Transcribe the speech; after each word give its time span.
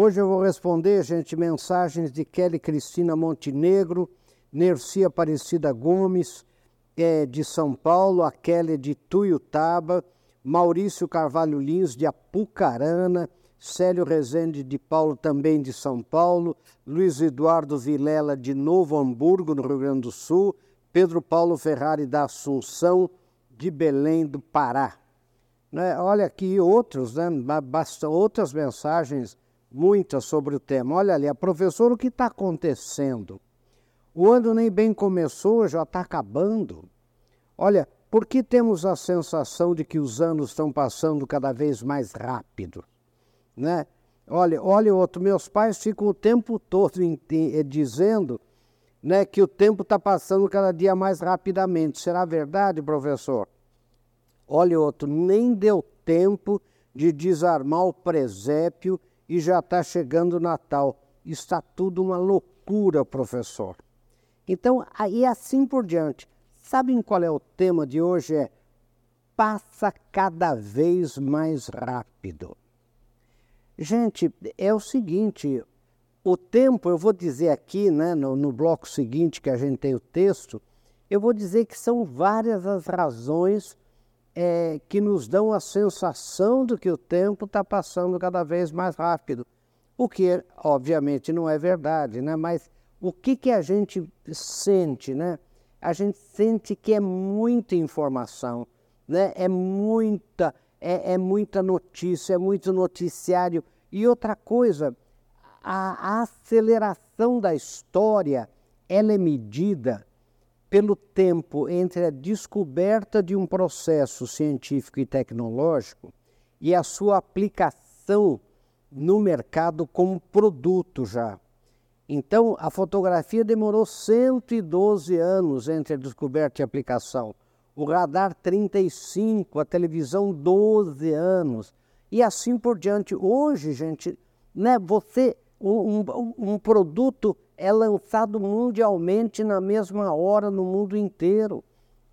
Hoje 0.00 0.20
eu 0.20 0.28
vou 0.28 0.40
responder, 0.40 1.02
gente, 1.02 1.34
mensagens 1.34 2.12
de 2.12 2.24
Kelly 2.24 2.60
Cristina 2.60 3.16
Montenegro, 3.16 4.08
Nercia 4.52 5.08
Aparecida 5.08 5.72
Gomes, 5.72 6.46
é, 6.96 7.26
de 7.26 7.42
São 7.42 7.74
Paulo, 7.74 8.22
a 8.22 8.30
Kelly 8.30 8.78
de 8.78 8.94
Tuiutaba, 8.94 10.04
Maurício 10.44 11.08
Carvalho 11.08 11.58
Lins, 11.58 11.96
de 11.96 12.06
Apucarana, 12.06 13.28
Célio 13.58 14.04
Rezende 14.04 14.62
de 14.62 14.78
Paulo, 14.78 15.16
também 15.16 15.60
de 15.60 15.72
São 15.72 16.00
Paulo, 16.00 16.56
Luiz 16.86 17.20
Eduardo 17.20 17.76
Vilela, 17.76 18.36
de 18.36 18.54
Novo 18.54 18.96
Hamburgo, 18.96 19.52
no 19.52 19.66
Rio 19.66 19.80
Grande 19.80 20.02
do 20.02 20.12
Sul, 20.12 20.54
Pedro 20.92 21.20
Paulo 21.20 21.58
Ferrari 21.58 22.06
da 22.06 22.22
Assunção, 22.22 23.10
de 23.50 23.68
Belém 23.68 24.24
do 24.24 24.38
Pará. 24.38 24.96
Né? 25.72 25.98
Olha 25.98 26.24
aqui 26.24 26.60
outros, 26.60 27.16
né? 27.16 27.28
Basta, 27.60 28.08
outras 28.08 28.52
mensagens, 28.52 29.36
muitas 29.70 30.24
sobre 30.24 30.54
o 30.54 30.60
tema. 30.60 30.96
Olha 30.96 31.14
ali, 31.14 31.28
a 31.28 31.34
professora, 31.34 31.94
o 31.94 31.98
que 31.98 32.08
está 32.08 32.26
acontecendo? 32.26 33.40
O 34.14 34.30
ano 34.30 34.54
nem 34.54 34.70
bem 34.70 34.92
começou, 34.92 35.68
já 35.68 35.82
está 35.82 36.00
acabando. 36.00 36.88
Olha, 37.56 37.86
por 38.10 38.26
que 38.26 38.42
temos 38.42 38.86
a 38.86 38.96
sensação 38.96 39.74
de 39.74 39.84
que 39.84 39.98
os 39.98 40.20
anos 40.20 40.50
estão 40.50 40.72
passando 40.72 41.26
cada 41.26 41.52
vez 41.52 41.82
mais 41.82 42.12
rápido? 42.12 42.84
Né? 43.56 43.86
Olha, 44.26 44.62
olha 44.62 44.94
outro, 44.94 45.22
meus 45.22 45.48
pais 45.48 45.78
ficam 45.78 46.08
o 46.08 46.14
tempo 46.14 46.58
todo 46.58 47.00
eh, 47.02 47.62
dizendo 47.62 48.40
né, 49.02 49.24
que 49.24 49.42
o 49.42 49.48
tempo 49.48 49.82
está 49.82 49.98
passando 49.98 50.48
cada 50.48 50.72
dia 50.72 50.94
mais 50.94 51.20
rapidamente. 51.20 52.00
Será 52.00 52.24
verdade, 52.24 52.82
professor? 52.82 53.48
Olha 54.46 54.80
outro, 54.80 55.06
nem 55.06 55.54
deu 55.54 55.84
tempo 56.04 56.60
de 56.94 57.12
desarmar 57.12 57.84
o 57.84 57.92
presépio 57.92 58.98
e 59.28 59.40
já 59.40 59.58
está 59.58 59.82
chegando 59.82 60.34
o 60.34 60.40
Natal. 60.40 60.98
Está 61.24 61.60
tudo 61.60 62.02
uma 62.02 62.16
loucura, 62.16 63.04
professor. 63.04 63.76
Então, 64.46 64.84
aí 64.94 65.24
assim 65.24 65.66
por 65.66 65.84
diante. 65.84 66.28
Sabem 66.56 67.02
qual 67.02 67.22
é 67.22 67.30
o 67.30 67.40
tema 67.40 67.86
de 67.86 68.00
hoje? 68.00 68.34
É 68.34 68.50
passa 69.38 69.94
cada 70.10 70.52
vez 70.56 71.16
mais 71.16 71.68
rápido. 71.68 72.56
Gente, 73.78 74.34
é 74.58 74.74
o 74.74 74.80
seguinte, 74.80 75.62
o 76.24 76.36
tempo, 76.36 76.90
eu 76.90 76.98
vou 76.98 77.12
dizer 77.12 77.50
aqui, 77.50 77.88
né, 77.88 78.16
no, 78.16 78.34
no 78.34 78.50
bloco 78.50 78.88
seguinte 78.88 79.40
que 79.40 79.48
a 79.48 79.56
gente 79.56 79.78
tem 79.78 79.94
o 79.94 80.00
texto, 80.00 80.60
eu 81.08 81.20
vou 81.20 81.32
dizer 81.32 81.66
que 81.66 81.78
são 81.78 82.04
várias 82.04 82.66
as 82.66 82.84
razões 82.86 83.77
é, 84.40 84.80
que 84.88 85.00
nos 85.00 85.26
dão 85.26 85.52
a 85.52 85.58
sensação 85.58 86.64
de 86.64 86.76
que 86.76 86.88
o 86.88 86.96
tempo 86.96 87.44
está 87.44 87.64
passando 87.64 88.16
cada 88.20 88.44
vez 88.44 88.70
mais 88.70 88.94
rápido. 88.94 89.44
O 89.96 90.08
que, 90.08 90.44
obviamente, 90.58 91.32
não 91.32 91.50
é 91.50 91.58
verdade, 91.58 92.22
né? 92.22 92.36
mas 92.36 92.70
o 93.00 93.12
que, 93.12 93.34
que 93.34 93.50
a 93.50 93.60
gente 93.60 94.08
sente? 94.30 95.12
Né? 95.12 95.40
A 95.82 95.92
gente 95.92 96.16
sente 96.18 96.76
que 96.76 96.94
é 96.94 97.00
muita 97.00 97.74
informação, 97.74 98.64
né? 99.08 99.32
é 99.34 99.48
muita 99.48 100.54
é, 100.80 101.14
é 101.14 101.18
muita 101.18 101.60
notícia, 101.60 102.34
é 102.34 102.38
muito 102.38 102.72
noticiário. 102.72 103.64
E 103.90 104.06
outra 104.06 104.36
coisa, 104.36 104.96
a, 105.60 106.18
a 106.18 106.22
aceleração 106.22 107.40
da 107.40 107.56
história 107.56 108.48
ela 108.88 109.12
é 109.12 109.18
medida 109.18 110.06
pelo 110.68 110.94
tempo 110.94 111.68
entre 111.68 112.04
a 112.04 112.10
descoberta 112.10 113.22
de 113.22 113.34
um 113.34 113.46
processo 113.46 114.26
científico 114.26 115.00
e 115.00 115.06
tecnológico 115.06 116.12
e 116.60 116.74
a 116.74 116.82
sua 116.82 117.16
aplicação 117.16 118.40
no 118.90 119.18
mercado 119.18 119.86
como 119.86 120.20
produto 120.20 121.04
já. 121.04 121.38
Então, 122.08 122.56
a 122.58 122.70
fotografia 122.70 123.44
demorou 123.44 123.84
112 123.84 125.16
anos 125.16 125.68
entre 125.68 125.94
a 125.94 125.96
descoberta 125.98 126.60
e 126.60 126.62
a 126.62 126.64
aplicação 126.64 127.34
o 127.78 127.84
radar 127.84 128.34
35, 128.34 129.60
a 129.60 129.64
televisão 129.64 130.34
12 130.34 131.12
anos 131.12 131.72
e 132.10 132.20
assim 132.20 132.58
por 132.58 132.76
diante. 132.76 133.14
Hoje, 133.14 133.72
gente, 133.72 134.18
né, 134.52 134.80
você 134.80 135.36
um, 135.60 136.00
um, 136.00 136.34
um 136.36 136.58
produto 136.58 137.36
é 137.58 137.72
lançado 137.72 138.40
mundialmente 138.40 139.44
na 139.44 139.60
mesma 139.60 140.14
hora 140.14 140.50
no 140.50 140.64
mundo 140.64 140.96
inteiro. 140.96 141.62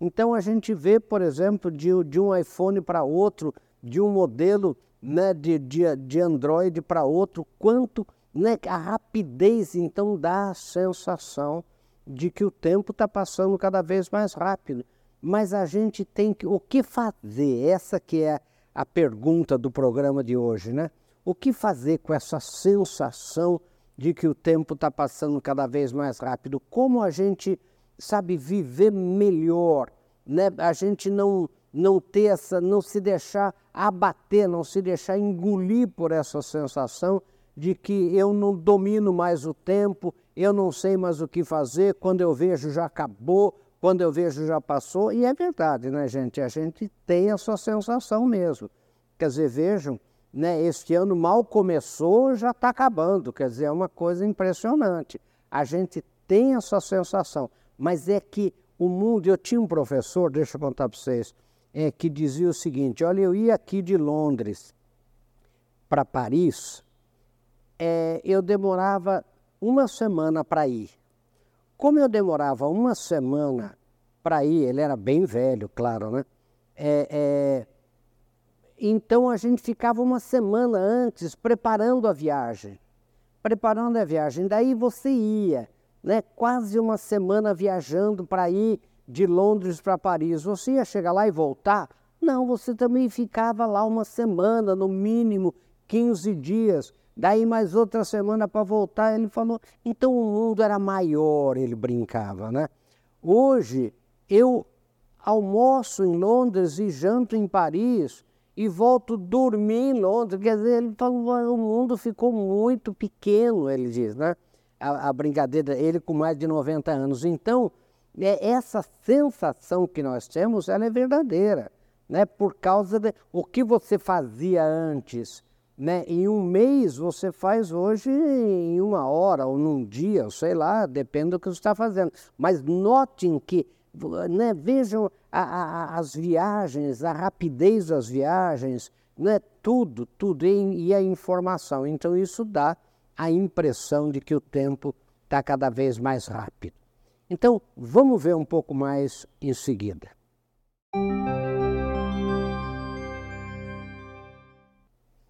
Então 0.00 0.34
a 0.34 0.40
gente 0.40 0.74
vê, 0.74 1.00
por 1.00 1.22
exemplo, 1.22 1.70
de, 1.70 1.88
de 2.04 2.20
um 2.20 2.36
iPhone 2.36 2.80
para 2.80 3.02
outro, 3.02 3.54
de 3.82 4.00
um 4.00 4.10
modelo 4.10 4.76
né, 5.00 5.32
de, 5.32 5.58
de, 5.58 5.96
de 5.96 6.20
Android 6.20 6.82
para 6.82 7.04
outro, 7.04 7.46
quanto 7.58 8.06
né, 8.34 8.58
a 8.68 8.76
rapidez 8.76 9.74
então 9.74 10.18
dá 10.18 10.50
a 10.50 10.54
sensação 10.54 11.64
de 12.06 12.30
que 12.30 12.44
o 12.44 12.50
tempo 12.50 12.92
está 12.92 13.08
passando 13.08 13.56
cada 13.56 13.80
vez 13.80 14.10
mais 14.10 14.34
rápido 14.34 14.84
mas 15.20 15.52
a 15.52 15.66
gente 15.66 16.04
tem 16.04 16.32
que 16.32 16.46
o 16.46 16.60
que 16.60 16.84
fazer? 16.84 17.66
Essa 17.66 17.98
que 17.98 18.22
é 18.22 18.40
a 18.74 18.86
pergunta 18.86 19.58
do 19.58 19.72
programa 19.72 20.22
de 20.22 20.36
hoje, 20.36 20.72
né? 20.72 20.88
O 21.24 21.34
que 21.34 21.52
fazer 21.52 21.98
com 21.98 22.14
essa 22.14 22.38
sensação 22.38 23.60
de 23.96 24.12
que 24.12 24.28
o 24.28 24.34
tempo 24.34 24.74
está 24.74 24.90
passando 24.90 25.40
cada 25.40 25.66
vez 25.66 25.92
mais 25.92 26.18
rápido? 26.18 26.60
Como 26.60 27.02
a 27.02 27.10
gente 27.10 27.58
sabe 27.98 28.36
viver 28.36 28.92
melhor, 28.92 29.90
né? 30.26 30.50
A 30.58 30.72
gente 30.72 31.10
não 31.10 31.48
não 31.72 32.00
ter 32.00 32.24
essa, 32.24 32.58
não 32.58 32.80
se 32.80 32.98
deixar 33.00 33.54
abater, 33.72 34.48
não 34.48 34.64
se 34.64 34.80
deixar 34.80 35.18
engolir 35.18 35.86
por 35.88 36.10
essa 36.10 36.40
sensação 36.40 37.20
de 37.54 37.74
que 37.74 38.16
eu 38.16 38.32
não 38.32 38.54
domino 38.54 39.12
mais 39.12 39.46
o 39.46 39.52
tempo, 39.52 40.14
eu 40.34 40.54
não 40.54 40.72
sei 40.72 40.96
mais 40.96 41.20
o 41.20 41.28
que 41.28 41.44
fazer, 41.44 41.94
quando 41.94 42.22
eu 42.22 42.32
vejo 42.32 42.70
já 42.70 42.86
acabou, 42.86 43.58
quando 43.78 44.00
eu 44.00 44.10
vejo 44.10 44.46
já 44.46 44.58
passou, 44.58 45.12
e 45.12 45.24
é 45.24 45.34
verdade, 45.34 45.90
né, 45.90 46.08
gente? 46.08 46.40
A 46.40 46.48
gente 46.48 46.90
tem 47.06 47.30
essa 47.30 47.56
sensação 47.58 48.26
mesmo. 48.26 48.70
Quer 49.18 49.28
dizer, 49.28 49.48
vejam, 49.48 50.00
né, 50.36 50.60
este 50.60 50.94
ano 50.94 51.16
mal 51.16 51.42
começou, 51.42 52.34
já 52.34 52.50
está 52.50 52.68
acabando. 52.68 53.32
Quer 53.32 53.48
dizer, 53.48 53.64
é 53.64 53.70
uma 53.70 53.88
coisa 53.88 54.26
impressionante. 54.26 55.18
A 55.50 55.64
gente 55.64 56.04
tem 56.28 56.54
essa 56.54 56.78
sensação, 56.78 57.50
mas 57.78 58.06
é 58.06 58.20
que 58.20 58.52
o 58.78 58.86
mundo. 58.86 59.26
Eu 59.26 59.38
tinha 59.38 59.58
um 59.58 59.66
professor, 59.66 60.30
deixa 60.30 60.56
eu 60.56 60.60
contar 60.60 60.90
para 60.90 60.98
vocês, 60.98 61.34
é, 61.72 61.90
que 61.90 62.10
dizia 62.10 62.50
o 62.50 62.52
seguinte: 62.52 63.02
olha, 63.02 63.22
eu 63.22 63.34
ia 63.34 63.54
aqui 63.54 63.80
de 63.80 63.96
Londres 63.96 64.74
para 65.88 66.04
Paris, 66.04 66.84
é, 67.78 68.20
eu 68.22 68.42
demorava 68.42 69.24
uma 69.58 69.88
semana 69.88 70.44
para 70.44 70.68
ir. 70.68 70.90
Como 71.78 71.98
eu 71.98 72.10
demorava 72.10 72.68
uma 72.68 72.94
semana 72.94 73.76
para 74.22 74.44
ir, 74.44 74.64
ele 74.64 74.82
era 74.82 74.96
bem 74.96 75.24
velho, 75.24 75.66
claro, 75.68 76.10
né? 76.10 76.24
É, 76.74 77.08
é, 77.10 77.66
então 78.78 79.28
a 79.28 79.36
gente 79.36 79.62
ficava 79.62 80.02
uma 80.02 80.20
semana 80.20 80.78
antes 80.78 81.34
preparando 81.34 82.06
a 82.06 82.12
viagem. 82.12 82.78
Preparando 83.42 83.96
a 83.96 84.04
viagem. 84.04 84.46
Daí 84.46 84.74
você 84.74 85.10
ia, 85.10 85.68
né? 86.02 86.22
Quase 86.22 86.78
uma 86.78 86.96
semana 86.96 87.54
viajando 87.54 88.26
para 88.26 88.50
ir 88.50 88.80
de 89.06 89.26
Londres 89.26 89.80
para 89.80 89.96
Paris. 89.96 90.42
Você 90.42 90.72
ia 90.72 90.84
chegar 90.84 91.12
lá 91.12 91.26
e 91.28 91.30
voltar? 91.30 91.88
Não, 92.20 92.46
você 92.46 92.74
também 92.74 93.08
ficava 93.08 93.66
lá 93.66 93.84
uma 93.84 94.04
semana, 94.04 94.74
no 94.74 94.88
mínimo 94.88 95.54
15 95.86 96.34
dias 96.34 96.92
Daí 97.16 97.46
mais 97.46 97.74
outra 97.74 98.04
semana 98.04 98.46
para 98.46 98.62
voltar, 98.62 99.18
ele 99.18 99.28
falou, 99.28 99.58
então 99.82 100.14
o 100.14 100.24
mundo 100.32 100.62
era 100.62 100.78
maior, 100.78 101.56
ele 101.56 101.74
brincava, 101.74 102.52
né? 102.52 102.68
Hoje 103.22 103.94
eu 104.28 104.66
almoço 105.18 106.04
em 106.04 106.14
Londres 106.14 106.78
e 106.78 106.90
janto 106.90 107.34
em 107.34 107.48
Paris 107.48 108.22
e 108.56 108.68
volto 108.68 109.16
dormir 109.16 109.90
em 109.90 110.00
Londres. 110.00 110.40
Quer 110.40 110.56
dizer, 110.56 110.82
ele 110.82 110.94
falou, 110.96 111.54
o 111.54 111.58
mundo 111.58 111.96
ficou 111.96 112.32
muito 112.32 112.94
pequeno, 112.94 113.68
ele 113.68 113.90
diz, 113.90 114.16
né? 114.16 114.34
A, 114.78 115.08
a 115.08 115.12
brincadeira, 115.12 115.76
ele 115.76 116.00
com 116.00 116.14
mais 116.14 116.38
de 116.38 116.46
90 116.46 116.90
anos. 116.90 117.24
Então, 117.24 117.70
é, 118.18 118.48
essa 118.48 118.84
sensação 119.02 119.86
que 119.86 120.02
nós 120.02 120.26
temos, 120.28 120.68
ela 120.68 120.84
é 120.84 120.90
verdadeira, 120.90 121.70
né? 122.08 122.24
Por 122.24 122.54
causa 122.54 122.98
de 122.98 123.12
o 123.32 123.44
que 123.44 123.62
você 123.62 123.98
fazia 123.98 124.64
antes 124.64 125.44
né? 125.76 126.04
Em 126.06 126.26
um 126.26 126.42
mês 126.42 126.96
você 126.96 127.30
faz 127.30 127.70
hoje 127.70 128.10
em 128.10 128.80
uma 128.80 129.06
hora 129.06 129.46
ou 129.46 129.58
num 129.58 129.84
dia, 129.84 130.28
sei 130.30 130.54
lá, 130.54 130.86
depende 130.86 131.30
do 131.30 131.40
que 131.40 131.48
você 131.48 131.58
está 131.58 131.74
fazendo. 131.74 132.12
Mas 132.38 132.62
notem 132.62 133.38
que, 133.38 133.66
né, 134.28 134.52
vejam 134.54 135.10
a, 135.30 135.42
a, 135.42 135.98
as 135.98 136.14
viagens, 136.14 137.02
a 137.02 137.12
rapidez 137.12 137.86
das 137.86 138.08
viagens, 138.08 138.92
né, 139.16 139.40
tudo, 139.62 140.06
tudo, 140.06 140.46
e, 140.46 140.88
e 140.88 140.94
a 140.94 141.02
informação. 141.02 141.86
Então 141.86 142.16
isso 142.16 142.44
dá 142.44 142.76
a 143.16 143.30
impressão 143.30 144.10
de 144.10 144.20
que 144.20 144.34
o 144.34 144.40
tempo 144.40 144.94
está 145.24 145.42
cada 145.42 145.70
vez 145.70 145.98
mais 145.98 146.26
rápido. 146.26 146.74
Então 147.28 147.60
vamos 147.76 148.22
ver 148.22 148.36
um 148.36 148.44
pouco 148.44 148.74
mais 148.74 149.26
em 149.40 149.52
seguida. 149.54 150.10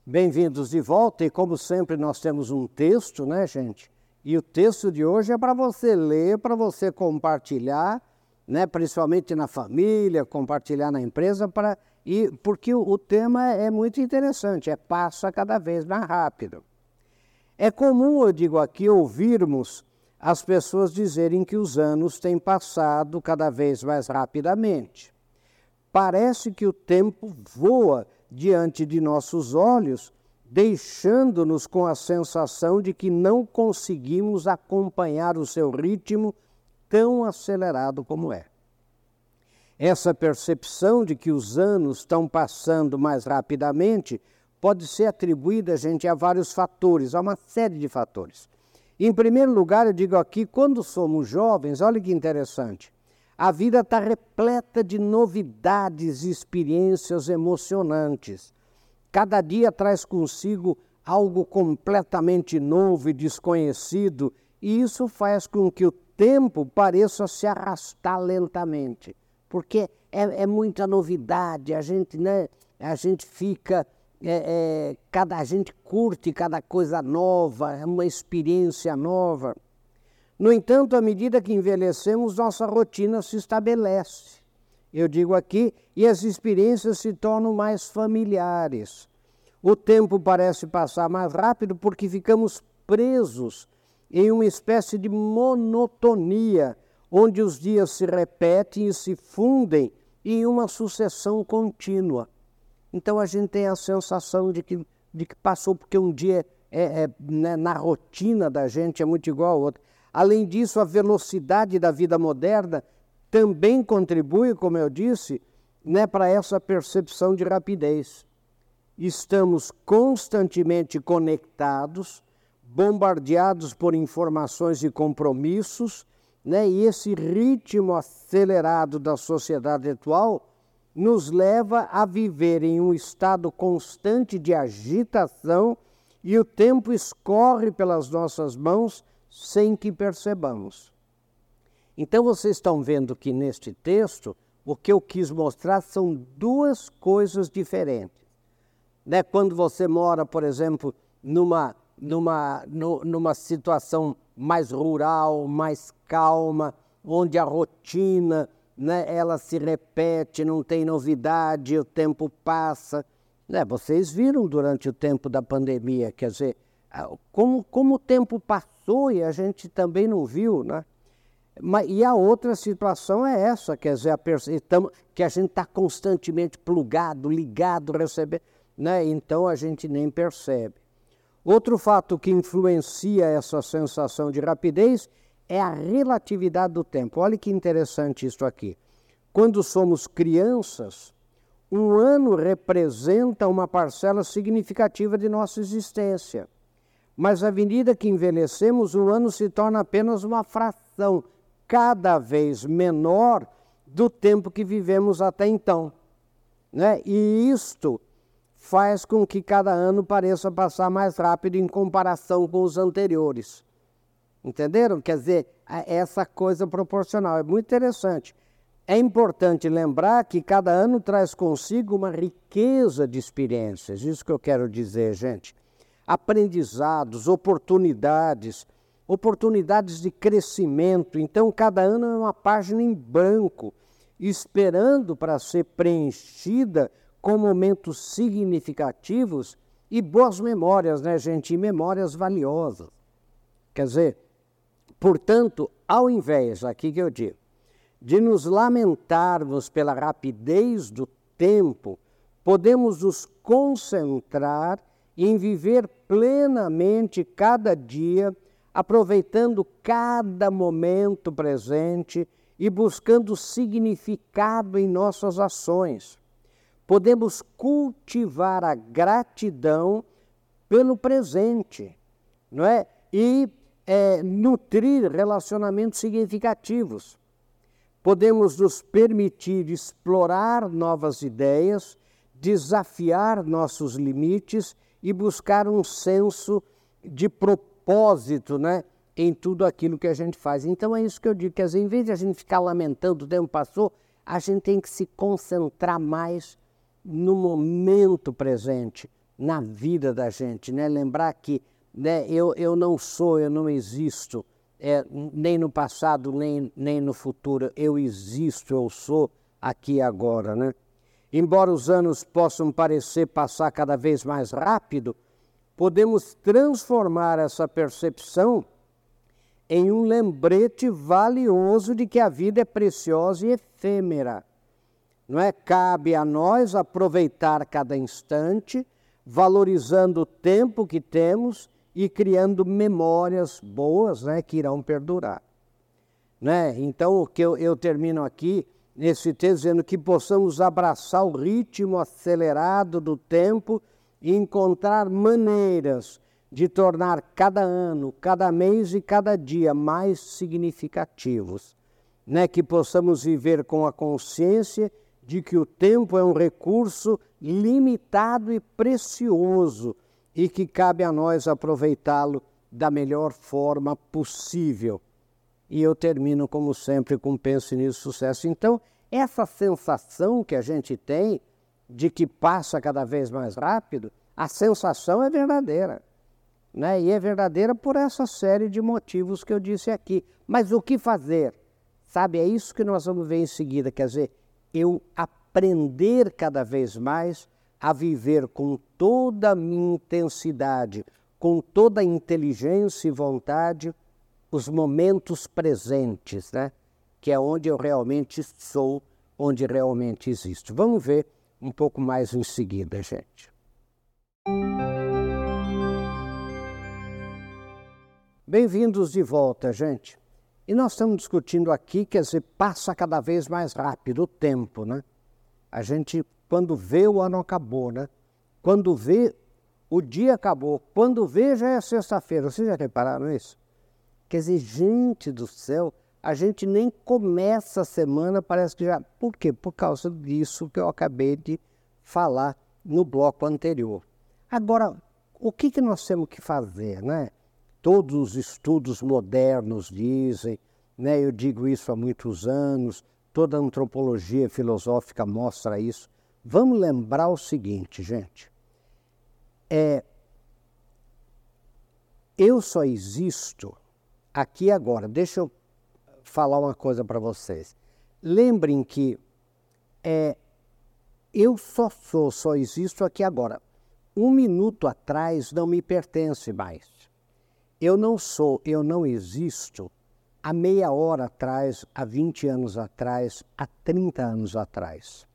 Bem-vindos 0.05 0.71
de 0.71 0.81
volta 0.81 1.25
e 1.25 1.31
como 1.31 1.59
sempre 1.59 1.97
nós 1.97 2.21
temos 2.21 2.51
um 2.51 2.67
texto, 2.67 3.27
né, 3.27 3.47
gente? 3.47 3.91
E 4.25 4.37
o 4.37 4.43
texto 4.43 4.93
de 4.93 5.05
hoje 5.05 5.33
é 5.33 5.39
para 5.39 5.55
você 5.55 5.97
ler, 5.97 6.39
para 6.39 6.55
você 6.55 6.93
compartilhar, 6.93 8.01
né, 8.47 8.67
principalmente 8.67 9.35
na 9.35 9.47
família, 9.47 10.25
compartilhar 10.25 10.91
na 10.91 11.01
empresa 11.01 11.49
para 11.49 11.77
e 12.05 12.31
porque 12.43 12.73
o, 12.73 12.89
o 12.89 12.97
tema 12.97 13.53
é 13.53 13.69
muito 13.69 14.01
interessante, 14.01 14.71
é 14.71 14.77
passa 14.77 15.33
cada 15.33 15.59
vez 15.59 15.85
mais 15.85 16.07
rápido. 16.07 16.63
É 17.59 17.71
comum, 17.71 18.25
eu 18.25 18.33
digo 18.33 18.59
aqui, 18.59 18.89
ouvirmos 18.89 19.85
as 20.21 20.43
pessoas 20.43 20.93
dizerem 20.93 21.45
que 21.45 21.57
os 21.57 21.79
anos 21.79 22.21
têm 22.21 22.39
passado 22.39 23.21
cada 23.21 23.51
vez 23.51 23.83
mais 23.83 24.07
rapidamente. 24.07 25.13
Parece 25.91 26.53
que 26.53 26.67
o 26.67 26.73
tempo 26.73 27.35
voa 27.55 28.07
diante 28.31 28.87
de 28.87 29.01
nossos 29.01 29.55
olhos, 29.55 30.13
deixando-nos 30.45 31.67
com 31.67 31.87
a 31.87 31.95
sensação 31.95 32.81
de 32.81 32.93
que 32.93 33.11
não 33.11 33.45
conseguimos 33.45 34.47
acompanhar 34.47 35.37
o 35.37 35.47
seu 35.47 35.71
ritmo 35.71 36.35
tão 36.97 37.25
acelerado 37.25 38.03
como 38.03 38.33
é. 38.33 38.47
Essa 39.79 40.15
percepção 40.15 41.05
de 41.05 41.15
que 41.15 41.31
os 41.31 41.59
anos 41.59 41.99
estão 41.99 42.27
passando 42.27 42.99
mais 42.99 43.27
rapidamente 43.27 44.19
pode 44.59 44.87
ser 44.87 45.05
atribuída, 45.05 45.77
gente, 45.77 46.09
a 46.09 46.15
vários 46.15 46.55
fatores, 46.55 47.15
a 47.15 47.21
uma 47.21 47.37
série 47.37 47.79
de 47.79 47.87
fatores. 47.87 48.49
Em 48.99 49.13
primeiro 49.13 49.53
lugar, 49.53 49.87
eu 49.87 49.93
digo 49.93 50.17
aqui, 50.17 50.47
quando 50.47 50.83
somos 50.83 51.29
jovens, 51.29 51.83
olha 51.83 52.01
que 52.01 52.11
interessante, 52.11 52.91
a 53.37 53.53
vida 53.53 53.81
está 53.81 54.01
repleta 54.01 54.83
de 54.83 54.99
novidades 54.99 56.25
e 56.25 56.31
experiências 56.31 57.29
emocionantes. 57.29 58.55
Cada 59.13 59.43
dia 59.43 59.71
traz 59.71 60.03
consigo 60.03 60.79
algo 61.05 61.45
completamente 61.45 62.59
novo 62.59 63.11
e 63.11 63.13
desconhecido, 63.13 64.33
e 64.63 64.81
isso 64.81 65.07
faz 65.07 65.47
com 65.47 65.71
que 65.71 65.85
o 65.85 65.93
tempo 66.17 66.65
pareça 66.65 67.27
se 67.27 67.47
arrastar 67.47 68.21
lentamente, 68.21 69.15
porque 69.49 69.89
é, 70.11 70.43
é 70.43 70.47
muita 70.47 70.87
novidade, 70.87 71.75
a 71.75 71.83
gente, 71.83 72.19
né, 72.19 72.49
a 72.79 72.95
gente 72.95 73.27
fica 73.27 73.87
é, 74.23 74.93
é, 74.93 74.97
cada 75.11 75.37
a 75.37 75.45
gente 75.45 75.75
curte 75.85 76.33
cada 76.33 76.63
coisa 76.63 77.03
nova, 77.03 77.77
é 77.77 77.85
uma 77.85 78.07
experiência 78.07 78.97
nova. 78.97 79.55
No 80.39 80.53
entanto, 80.53 80.97
à 80.97 81.01
medida 81.01 81.41
que 81.41 81.53
envelhecemos, 81.53 82.37
nossa 82.37 82.67
rotina 82.67 83.23
se 83.23 83.37
estabelece. 83.37 84.41
Eu 84.93 85.09
digo 85.09 85.35
aqui, 85.35 85.75
e 85.95 86.07
as 86.07 86.23
experiências 86.23 86.99
se 86.99 87.13
tornam 87.13 87.55
mais 87.55 87.89
familiares. 87.89 89.09
O 89.63 89.75
tempo 89.75 90.19
parece 90.21 90.67
passar 90.67 91.09
mais 91.09 91.33
rápido 91.33 91.75
porque 91.75 92.09
ficamos 92.09 92.63
presos 92.87 93.69
em 94.11 94.31
uma 94.31 94.45
espécie 94.45 94.99
de 94.99 95.09
monotonia, 95.09 96.77
onde 97.11 97.43
os 97.43 97.59
dias 97.59 97.93
se 97.93 98.07
repetem 98.07 98.89
e 98.89 98.95
se 98.95 99.15
fundem 99.17 99.93
em 100.25 100.45
uma 100.47 100.69
sucessão 100.69 101.45
contínua. 101.45 102.29
Então 102.93 103.19
a 103.19 103.27
gente 103.27 103.51
tem 103.51 103.67
a 103.67 103.77
sensação 103.77 104.51
de 104.51 104.63
que, 104.63 104.87
de 105.13 105.27
que 105.27 105.37
passou, 105.37 105.75
porque 105.75 105.99
um 105.99 106.13
dia 106.13 106.45
é, 106.71 107.05
é 107.05 107.11
né, 107.21 107.57
na 107.57 107.75
rotina 107.75 108.51
da 108.51 108.67
gente 108.69 109.03
é 109.03 109.07
muito 109.07 109.29
igual 109.29 109.53
ao 109.53 109.61
outro. 109.61 109.83
Além 110.13 110.47
disso, 110.47 110.81
a 110.81 110.85
velocidade 110.85 111.79
da 111.79 111.91
vida 111.91 112.19
moderna 112.19 112.83
também 113.31 113.83
contribui, 113.83 114.55
como 114.55 114.79
eu 114.79 114.89
disse, 114.89 115.43
né, 115.85 116.07
para 116.07 116.29
essa 116.29 116.61
percepção 116.61 117.35
de 117.35 117.45
rapidez. 117.45 118.27
Estamos 118.97 119.71
constantemente 119.85 120.99
conectados, 120.99 122.23
bombardeados 122.69 123.73
por 123.73 123.95
informações 123.95 124.83
e 124.83 124.91
compromissos, 124.91 126.07
né, 126.45 126.69
e 126.69 126.85
esse 126.85 127.15
ritmo 127.15 127.95
acelerado 127.95 128.99
da 128.99 129.17
sociedade 129.17 129.91
atual 129.91 130.49
nos 130.95 131.31
leva 131.31 131.89
a 131.91 132.07
viver 132.07 132.63
em 132.63 132.81
um 132.81 132.95
estado 132.95 133.51
constante 133.53 134.39
de 134.39 134.55
agitação 134.55 135.77
e 136.23 136.39
o 136.39 136.45
tempo 136.45 136.93
escorre 136.93 137.71
pelas 137.71 138.09
nossas 138.11 138.57
mãos 138.57 139.05
sem 139.31 139.77
que 139.77 139.93
percebamos. 139.93 140.93
Então 141.97 142.25
vocês 142.25 142.57
estão 142.57 142.83
vendo 142.83 143.15
que 143.15 143.33
neste 143.33 143.73
texto 143.73 144.37
o 144.65 144.75
que 144.75 144.93
eu 144.93 145.01
quis 145.01 145.31
mostrar 145.31 145.81
são 145.81 146.15
duas 146.37 146.89
coisas 146.89 147.49
diferentes. 147.49 148.27
Né? 149.05 149.23
Quando 149.23 149.55
você 149.55 149.87
mora, 149.87 150.27
por 150.27 150.43
exemplo, 150.43 150.95
numa, 151.23 151.77
numa, 152.01 152.65
no, 152.67 153.05
numa 153.05 153.35
situação 153.35 154.17
mais 154.37 154.71
rural, 154.71 155.47
mais 155.47 155.93
calma, 156.07 156.75
onde 157.05 157.39
a 157.39 157.45
rotina 157.45 158.49
né, 158.77 159.05
ela 159.09 159.39
se 159.39 159.59
repete, 159.59 160.45
não 160.45 160.63
tem 160.63 160.85
novidade, 160.85 161.79
o 161.79 161.85
tempo 161.85 162.29
passa. 162.45 163.05
Né, 163.49 163.65
vocês 163.65 164.11
viram 164.11 164.47
durante 164.47 164.89
o 164.89 164.93
tempo 164.93 165.29
da 165.29 165.41
pandemia, 165.41 166.13
quer 166.13 166.31
dizer, 166.31 166.57
como, 167.33 167.65
como 167.65 167.95
o 167.95 167.99
tempo 167.99 168.41
passou 168.41 169.11
e 169.11 169.23
a 169.23 169.31
gente 169.31 169.69
também 169.69 170.09
não 170.09 170.25
viu, 170.25 170.65
né? 170.65 170.85
Mas, 171.61 171.87
e 171.89 172.05
a 172.05 172.15
outra 172.15 172.55
situação 172.55 173.27
é 173.27 173.41
essa, 173.41 173.77
quer 173.77 173.95
dizer, 173.95 174.11
a, 174.11 174.19
que 175.15 175.23
a 175.23 175.29
gente 175.29 175.47
está 175.47 175.65
constantemente 175.65 176.59
plugado, 176.59 177.31
ligado, 177.31 177.93
recebendo, 177.93 178.43
né? 178.77 179.05
então 179.05 179.49
a 179.49 179.55
gente 179.55 179.89
nem 179.89 180.11
percebe. 180.11 180.75
Outro 181.47 181.79
fato 181.79 182.19
que 182.19 182.29
influencia 182.29 183.25
essa 183.25 183.63
sensação 183.63 184.33
de 184.33 184.41
rapidez 184.41 185.09
é 185.49 185.61
a 185.61 185.71
relatividade 185.71 186.75
do 186.75 186.83
tempo. 186.83 187.21
Olha 187.21 187.39
que 187.39 187.53
interessante 187.53 188.27
isso 188.27 188.45
aqui. 188.45 188.77
Quando 189.33 189.63
somos 189.63 190.09
crianças, 190.09 191.15
um 191.71 191.93
ano 191.93 192.35
representa 192.35 193.47
uma 193.47 193.69
parcela 193.69 194.25
significativa 194.25 195.17
de 195.17 195.29
nossa 195.29 195.61
existência. 195.61 196.49
Mas 197.17 197.45
à 197.45 197.53
medida 197.53 197.95
que 197.95 198.09
envelhecemos, 198.09 198.97
o 198.97 199.09
ano 199.09 199.31
se 199.31 199.49
torna 199.49 199.79
apenas 199.79 200.25
uma 200.25 200.43
fração 200.43 201.23
cada 201.69 202.19
vez 202.19 202.65
menor 202.65 203.47
do 203.87 204.11
tempo 204.11 204.51
que 204.51 204.65
vivemos 204.65 205.23
até 205.23 205.47
então. 205.47 205.93
Né? 206.73 207.01
E 207.07 207.51
isto 207.53 208.01
faz 208.67 209.05
com 209.05 209.25
que 209.25 209.41
cada 209.41 209.73
ano 209.73 210.03
pareça 210.03 210.51
passar 210.51 210.91
mais 210.91 211.17
rápido 211.19 211.55
em 211.55 211.69
comparação 211.69 212.49
com 212.49 212.63
os 212.63 212.77
anteriores. 212.77 213.65
Entenderam? 214.43 215.01
Quer 215.01 215.19
dizer, 215.19 215.47
essa 215.87 216.27
coisa 216.27 216.67
proporcional 216.67 217.39
é 217.39 217.45
muito 217.45 217.67
interessante. 217.67 218.35
É 218.85 218.99
importante 218.99 219.69
lembrar 219.69 220.25
que 220.25 220.43
cada 220.43 220.73
ano 220.73 221.01
traz 221.01 221.33
consigo 221.33 221.95
uma 221.95 222.11
riqueza 222.11 223.07
de 223.07 223.21
experiências, 223.21 224.03
isso 224.03 224.25
que 224.25 224.33
eu 224.33 224.39
quero 224.39 224.69
dizer, 224.69 225.15
gente. 225.15 225.55
Aprendizados, 226.05 227.29
oportunidades, 227.29 228.67
oportunidades 229.07 230.01
de 230.01 230.11
crescimento. 230.11 231.21
Então, 231.21 231.53
cada 231.53 231.83
ano 231.83 232.07
é 232.07 232.17
uma 232.17 232.35
página 232.35 232.83
em 232.83 232.93
branco, 232.93 233.73
esperando 234.19 235.15
para 235.15 235.39
ser 235.39 235.65
preenchida 235.65 236.91
com 237.27 237.37
momentos 237.37 237.99
significativos 237.99 239.59
e 239.91 240.01
boas 240.01 240.39
memórias, 240.39 241.03
né, 241.03 241.19
gente? 241.19 241.55
E 241.55 241.57
memórias 241.57 242.15
valiosas. 242.15 242.87
Quer 243.75 243.87
dizer, 243.87 244.17
Portanto, 245.01 245.69
ao 245.89 246.09
invés, 246.09 246.63
aqui 246.63 246.93
que 246.93 247.01
eu 247.01 247.11
digo, 247.11 247.37
de 248.01 248.21
nos 248.21 248.45
lamentarmos 248.45 249.69
pela 249.69 249.93
rapidez 249.93 250.89
do 250.89 251.09
tempo, 251.37 251.99
podemos 252.45 253.03
nos 253.03 253.27
concentrar 253.43 254.81
em 255.17 255.37
viver 255.37 255.89
plenamente 256.07 257.25
cada 257.25 257.75
dia, 257.75 258.33
aproveitando 258.73 259.67
cada 259.83 260.49
momento 260.49 261.33
presente 261.33 262.29
e 262.57 262.71
buscando 262.71 263.37
significado 263.37 264.79
em 264.79 264.87
nossas 264.87 265.41
ações. 265.41 266.17
Podemos 266.87 267.43
cultivar 267.57 268.63
a 268.65 268.75
gratidão 268.75 270.05
pelo 270.69 270.97
presente, 270.97 271.97
não 272.51 272.65
é? 272.65 272.87
E 273.13 273.49
é, 273.87 274.23
nutrir 274.23 275.11
relacionamentos 275.11 275.99
significativos. 275.99 277.19
Podemos 278.03 278.59
nos 278.59 278.83
permitir 278.83 279.69
explorar 279.71 280.69
novas 280.69 281.23
ideias, 281.23 281.97
desafiar 282.35 283.43
nossos 283.45 283.95
limites 283.95 284.77
e 285.03 285.13
buscar 285.13 285.67
um 285.69 285.83
senso 285.83 286.63
de 287.05 287.29
propósito 287.29 288.59
né, 288.59 288.85
em 289.17 289.33
tudo 289.33 289.65
aquilo 289.65 289.99
que 289.99 290.07
a 290.07 290.15
gente 290.15 290.37
faz. 290.37 290.65
Então 290.65 290.95
é 290.95 291.03
isso 291.03 291.21
que 291.21 291.29
eu 291.29 291.35
digo, 291.35 291.55
que 291.55 291.63
às 291.63 291.73
vezes, 291.73 291.87
em 291.87 291.89
vez 291.89 292.05
de 292.05 292.13
a 292.13 292.17
gente 292.17 292.37
ficar 292.37 292.61
lamentando 292.61 293.25
o 293.25 293.29
tempo 293.29 293.49
passou, 293.49 293.93
a 294.25 294.39
gente 294.39 294.63
tem 294.63 294.81
que 294.81 294.91
se 294.91 295.07
concentrar 295.07 295.99
mais 295.99 296.59
no 297.07 297.37
momento 297.37 298.33
presente, 298.33 299.09
na 299.39 299.61
vida 299.61 300.13
da 300.13 300.29
gente, 300.29 300.73
né? 300.73 300.89
Lembrar 300.89 301.33
que 301.35 301.63
né, 301.95 302.27
eu, 302.29 302.53
eu 302.57 302.75
não 302.75 302.99
sou, 302.99 303.39
eu 303.39 303.49
não 303.49 303.69
existo, 303.69 304.45
é, 304.81 305.05
nem 305.11 305.57
no 305.57 305.71
passado, 305.71 306.33
nem, 306.33 306.73
nem 306.77 307.01
no 307.01 307.15
futuro. 307.15 307.71
Eu 307.77 307.99
existo, 307.99 308.75
eu 308.75 308.91
sou 308.91 309.31
aqui 309.63 309.95
e 309.95 310.03
agora, 310.03 310.57
né? 310.57 310.75
Embora 311.33 311.73
os 311.73 311.89
anos 311.89 312.25
possam 312.25 312.73
parecer 312.73 313.27
passar 313.27 313.71
cada 313.71 313.97
vez 313.97 314.25
mais 314.25 314.51
rápido, 314.51 315.15
podemos 315.77 316.35
transformar 316.35 317.39
essa 317.39 317.69
percepção 317.69 318.65
em 319.69 319.91
um 319.91 320.03
lembrete 320.03 320.89
valioso 320.89 321.95
de 321.95 322.07
que 322.07 322.19
a 322.19 322.29
vida 322.29 322.61
é 322.61 322.65
preciosa 322.65 323.47
e 323.47 323.53
efêmera. 323.53 324.45
Não 325.29 325.41
é? 325.41 325.51
Cabe 325.51 326.15
a 326.15 326.25
nós 326.25 326.75
aproveitar 326.75 327.65
cada 327.67 327.97
instante, 327.97 328.87
valorizando 329.25 330.21
o 330.21 330.27
tempo 330.27 330.87
que 330.87 331.01
temos 331.01 331.69
e 331.95 332.09
criando 332.09 332.65
memórias 332.65 333.61
boas 333.61 334.23
né, 334.23 334.41
que 334.41 334.59
irão 334.59 334.83
perdurar. 334.83 335.43
Né? 336.41 336.79
Então, 336.79 337.23
o 337.23 337.27
que 337.27 337.43
eu, 337.43 337.57
eu 337.57 337.75
termino 337.75 338.23
aqui 338.25 338.67
nesse 338.95 339.35
texto 339.35 339.57
dizendo 339.57 339.83
que 339.83 339.99
possamos 339.99 340.61
abraçar 340.61 341.25
o 341.25 341.37
ritmo 341.37 341.99
acelerado 341.99 343.01
do 343.01 343.17
tempo 343.17 343.83
e 344.23 344.35
encontrar 344.35 345.09
maneiras 345.11 346.21
de 346.53 346.69
tornar 346.69 347.21
cada 347.35 347.63
ano, 347.63 348.13
cada 348.21 348.53
mês 348.53 348.95
e 348.95 349.01
cada 349.01 349.37
dia 349.37 349.75
mais 349.75 350.21
significativos. 350.21 351.77
Né? 352.27 352.47
Que 352.47 352.63
possamos 352.63 353.25
viver 353.25 353.65
com 353.65 353.87
a 353.87 353.93
consciência 353.93 354.91
de 355.27 355.43
que 355.43 355.59
o 355.59 355.67
tempo 355.67 356.17
é 356.17 356.23
um 356.23 356.33
recurso 356.33 357.19
limitado 357.43 358.53
e 358.53 358.61
precioso 358.61 359.97
e 360.33 360.49
que 360.49 360.69
cabe 360.69 361.03
a 361.03 361.11
nós 361.11 361.49
aproveitá-lo 361.49 362.41
da 362.71 362.93
melhor 362.93 363.33
forma 363.33 363.97
possível. 363.97 365.01
E 365.69 365.83
eu 365.83 365.97
termino, 365.97 366.47
como 366.47 366.73
sempre, 366.73 367.19
com 367.19 367.37
Pense 367.37 367.75
Nisso 367.75 368.01
Sucesso. 368.03 368.47
Então, 368.47 368.81
essa 369.11 369.45
sensação 369.45 370.45
que 370.45 370.55
a 370.55 370.61
gente 370.61 370.97
tem 370.97 371.41
de 371.91 372.09
que 372.09 372.25
passa 372.25 372.81
cada 372.81 373.05
vez 373.05 373.29
mais 373.29 373.57
rápido, 373.57 374.13
a 374.37 374.47
sensação 374.47 375.23
é 375.25 375.29
verdadeira. 375.29 376.01
Né? 376.73 377.01
E 377.01 377.11
é 377.11 377.19
verdadeira 377.19 377.75
por 377.75 377.97
essa 377.97 378.27
série 378.27 378.69
de 378.69 378.81
motivos 378.81 379.43
que 379.43 379.53
eu 379.53 379.59
disse 379.59 379.91
aqui. 379.91 380.25
Mas 380.47 380.71
o 380.71 380.81
que 380.81 380.99
fazer? 380.99 381.53
Sabe, 382.05 382.39
é 382.39 382.47
isso 382.47 382.73
que 382.73 382.85
nós 382.85 383.07
vamos 383.07 383.27
ver 383.27 383.39
em 383.39 383.47
seguida. 383.47 383.91
Quer 383.91 384.07
dizer, 384.07 384.31
eu 384.79 385.01
aprender 385.17 386.33
cada 386.33 386.63
vez 386.63 386.99
mais 386.99 387.49
a 387.81 387.95
viver 387.95 388.47
com 388.47 388.79
toda 388.99 389.53
a 389.53 389.55
minha 389.55 389.95
intensidade, 389.95 391.03
com 391.39 391.63
toda 391.63 392.03
a 392.03 392.05
inteligência 392.05 393.09
e 393.09 393.11
vontade, 393.11 393.95
os 394.51 394.69
momentos 394.69 395.47
presentes, 395.47 396.53
né? 396.53 396.73
que 397.21 397.33
é 397.33 397.39
onde 397.39 397.71
eu 397.71 397.77
realmente 397.77 398.43
sou, 398.43 399.03
onde 399.39 399.65
realmente 399.65 400.29
existo. 400.29 400.75
Vamos 400.75 401.05
ver 401.05 401.27
um 401.61 401.73
pouco 401.73 401.99
mais 401.99 402.35
em 402.35 402.43
seguida, 402.43 403.03
gente. 403.03 403.51
Bem-vindos 408.47 409.11
de 409.11 409.23
volta, 409.23 409.73
gente. 409.73 410.19
E 410.67 410.75
nós 410.75 410.93
estamos 410.93 411.19
discutindo 411.19 411.71
aqui, 411.71 412.05
quer 412.05 412.23
dizer, 412.23 412.41
passa 412.59 412.95
cada 412.95 413.21
vez 413.21 413.49
mais 413.49 413.73
rápido 413.73 414.25
o 414.25 414.27
tempo, 414.27 414.85
né? 414.85 415.05
A 415.71 415.81
gente, 415.81 416.25
quando 416.49 416.75
vê, 416.75 417.07
o 417.07 417.21
ano 417.21 417.39
acabou, 417.39 417.93
né? 417.93 418.09
Quando 418.63 418.95
vê, 418.97 419.33
o 419.89 420.03
dia 420.03 420.35
acabou. 420.35 420.81
Quando 420.93 421.27
vê, 421.27 421.55
já 421.55 421.71
é 421.71 421.81
sexta-feira. 421.81 422.51
Vocês 422.51 422.67
já 422.67 422.75
repararam 422.75 423.31
isso? 423.31 423.57
Quer 424.29 424.39
dizer, 424.39 424.59
gente 424.59 425.31
do 425.31 425.47
céu, 425.47 425.95
a 426.21 426.35
gente 426.35 426.67
nem 426.67 426.91
começa 427.05 427.83
a 427.83 427.85
semana, 427.85 428.43
parece 428.43 428.75
que 428.75 428.85
já. 428.85 429.01
Por 429.21 429.37
quê? 429.37 429.53
Por 429.53 429.71
causa 429.71 430.11
disso 430.11 430.69
que 430.69 430.81
eu 430.81 430.89
acabei 430.89 431.37
de 431.37 431.61
falar 432.03 432.57
no 432.85 433.05
bloco 433.05 433.47
anterior. 433.47 434.03
Agora, 434.51 434.97
o 435.39 435.53
que, 435.53 435.71
que 435.71 435.81
nós 435.81 436.05
temos 436.05 436.29
que 436.29 436.41
fazer, 436.41 437.01
né? 437.03 437.31
Todos 437.87 438.35
os 438.35 438.35
estudos 438.35 439.01
modernos 439.01 439.89
dizem, 439.89 440.59
né, 440.99 441.21
eu 441.21 441.31
digo 441.31 441.69
isso 441.69 441.93
há 441.93 441.95
muitos 441.95 442.45
anos, 442.45 443.05
toda 443.33 443.57
a 443.57 443.61
antropologia 443.61 444.49
filosófica 444.49 445.25
mostra 445.25 445.79
isso. 445.79 446.11
Vamos 446.45 446.81
lembrar 446.81 447.29
o 447.29 447.37
seguinte, 447.37 448.03
gente. 448.03 448.51
É, 449.71 450.03
eu 452.37 452.61
só 452.61 452.83
existo 452.83 453.73
aqui 454.35 454.69
agora. 454.69 455.07
Deixa 455.07 455.39
eu 455.39 455.53
falar 456.25 456.59
uma 456.59 456.75
coisa 456.75 457.05
para 457.05 457.21
vocês. 457.21 457.77
Lembrem 458.21 458.83
que 458.83 459.17
é, 460.03 460.37
eu 461.33 461.57
só 461.57 461.89
sou, 461.89 462.33
só 462.33 462.57
existo 462.57 463.05
aqui 463.05 463.23
agora. 463.23 463.63
Um 464.17 464.33
minuto 464.33 464.89
atrás 464.89 465.53
não 465.53 465.69
me 465.69 465.81
pertence 465.81 466.53
mais. 466.53 466.96
Eu 467.81 467.97
não 467.97 468.17
sou, 468.17 468.61
eu 468.65 468.83
não 468.83 469.05
existo 469.05 469.91
há 470.43 470.53
meia 470.53 470.91
hora 470.91 471.25
atrás, 471.25 471.85
há 471.95 472.05
20 472.05 472.49
anos 472.49 472.79
atrás, 472.79 473.43
há 473.59 473.67
30 473.85 474.23
anos 474.23 474.57
atrás. 474.57 475.27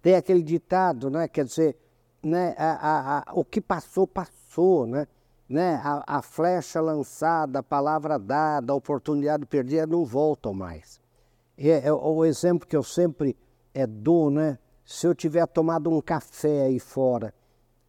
Tem 0.00 0.14
aquele 0.14 0.42
ditado, 0.42 1.10
né? 1.10 1.26
quer 1.26 1.44
dizer, 1.44 1.76
né, 2.22 2.54
a, 2.56 2.72
a, 2.72 3.18
a, 3.18 3.24
o 3.34 3.44
que 3.44 3.60
passou, 3.60 4.06
passou. 4.06 4.86
Né? 4.86 5.06
Né? 5.48 5.80
A, 5.82 6.22
flecha 6.22 6.80
lançada, 6.80 7.58
a 7.58 7.62
palavra 7.62 8.18
dada, 8.18 8.72
a 8.72 8.76
oportunidade 8.76 9.44
perdida 9.46 9.86
não 9.86 10.04
voltam 10.04 10.54
mais. 10.54 11.00
É, 11.58 11.88
é, 11.88 11.92
o 11.92 12.24
exemplo 12.24 12.68
que 12.68 12.76
eu 12.76 12.84
sempre 12.84 13.36
é, 13.74 13.84
dou, 13.84 14.30
né? 14.30 14.58
se 14.84 15.06
eu 15.06 15.14
tiver 15.14 15.46
tomado 15.46 15.90
um 15.90 16.00
café 16.00 16.62
aí 16.66 16.78
fora 16.78 17.34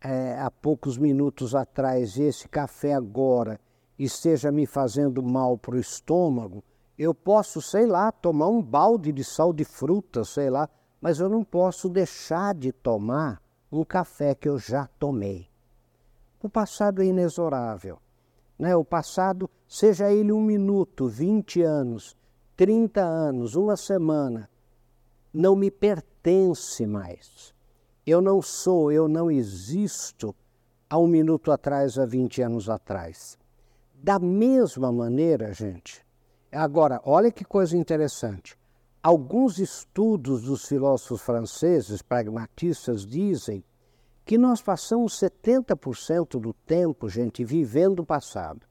é, 0.01 0.39
há 0.39 0.50
poucos 0.50 0.98
minutos 0.98 1.53
atrás 1.53 2.17
e 2.17 2.24
esse 2.24 2.48
café 2.48 2.93
agora 2.93 3.60
esteja 3.98 4.51
me 4.51 4.65
fazendo 4.65 5.21
mal 5.21 5.57
para 5.57 5.75
o 5.75 5.79
estômago, 5.79 6.63
eu 6.98 7.13
posso, 7.13 7.62
sei 7.62 7.86
lá, 7.86 8.12
tomar 8.12 8.48
um 8.48 8.62
balde 8.62 9.12
de 9.12 9.24
sal 9.24 9.51
de 9.51 9.65
fruta, 9.65 10.24
sei 10.24 10.50
lá, 10.50 10.69
mas 11.00 11.19
eu 11.19 11.27
não 11.27 11.43
posso 11.43 11.89
deixar 11.89 12.53
de 12.53 12.71
tomar 12.71 13.41
um 13.71 13.83
café 13.83 14.36
que 14.36 14.48
eu 14.48 14.60
já 14.60 14.88
tomei. 15.00 15.48
O 16.43 16.50
passado 16.50 17.01
é 17.01 17.05
inexorável. 17.05 17.98
Né? 18.57 18.75
O 18.75 18.86
passado, 18.86 19.50
seja 19.67 20.12
ele 20.12 20.31
um 20.31 20.41
minuto, 20.41 21.07
20 21.07 21.63
anos, 21.63 22.15
30 22.55 23.01
anos, 23.01 23.55
uma 23.55 23.75
semana, 23.75 24.48
não 25.33 25.55
me 25.55 25.71
pertence 25.71 26.86
mais. 26.86 27.55
Eu 28.05 28.21
não 28.21 28.41
sou, 28.41 28.91
eu 28.91 29.07
não 29.07 29.31
existo 29.31 30.36
há 30.89 31.00
um 31.00 31.07
minuto 31.07 31.51
atrás, 31.51 31.98
há 31.98 32.05
20 32.05 32.41
anos 32.43 32.69
atrás. 32.69 33.38
Da 34.03 34.17
mesma 34.17 34.91
maneira, 34.91 35.53
gente, 35.53 36.03
agora, 36.51 37.00
olha 37.05 37.31
que 37.31 37.46
coisa 37.46 37.77
interessante. 37.77 38.58
Alguns 39.03 39.60
estudos 39.60 40.41
dos 40.41 40.65
filósofos 40.65 41.22
franceses 41.22 42.01
pragmatistas 42.01 43.05
dizem 43.05 43.63
que 44.25 44.39
nós 44.39 44.60
passamos 44.60 45.20
70% 45.20 46.39
do 46.39 46.51
tempo, 46.51 47.08
gente, 47.10 47.46
vivendo 47.46 48.00
o 48.00 48.05
passado. 48.05 48.62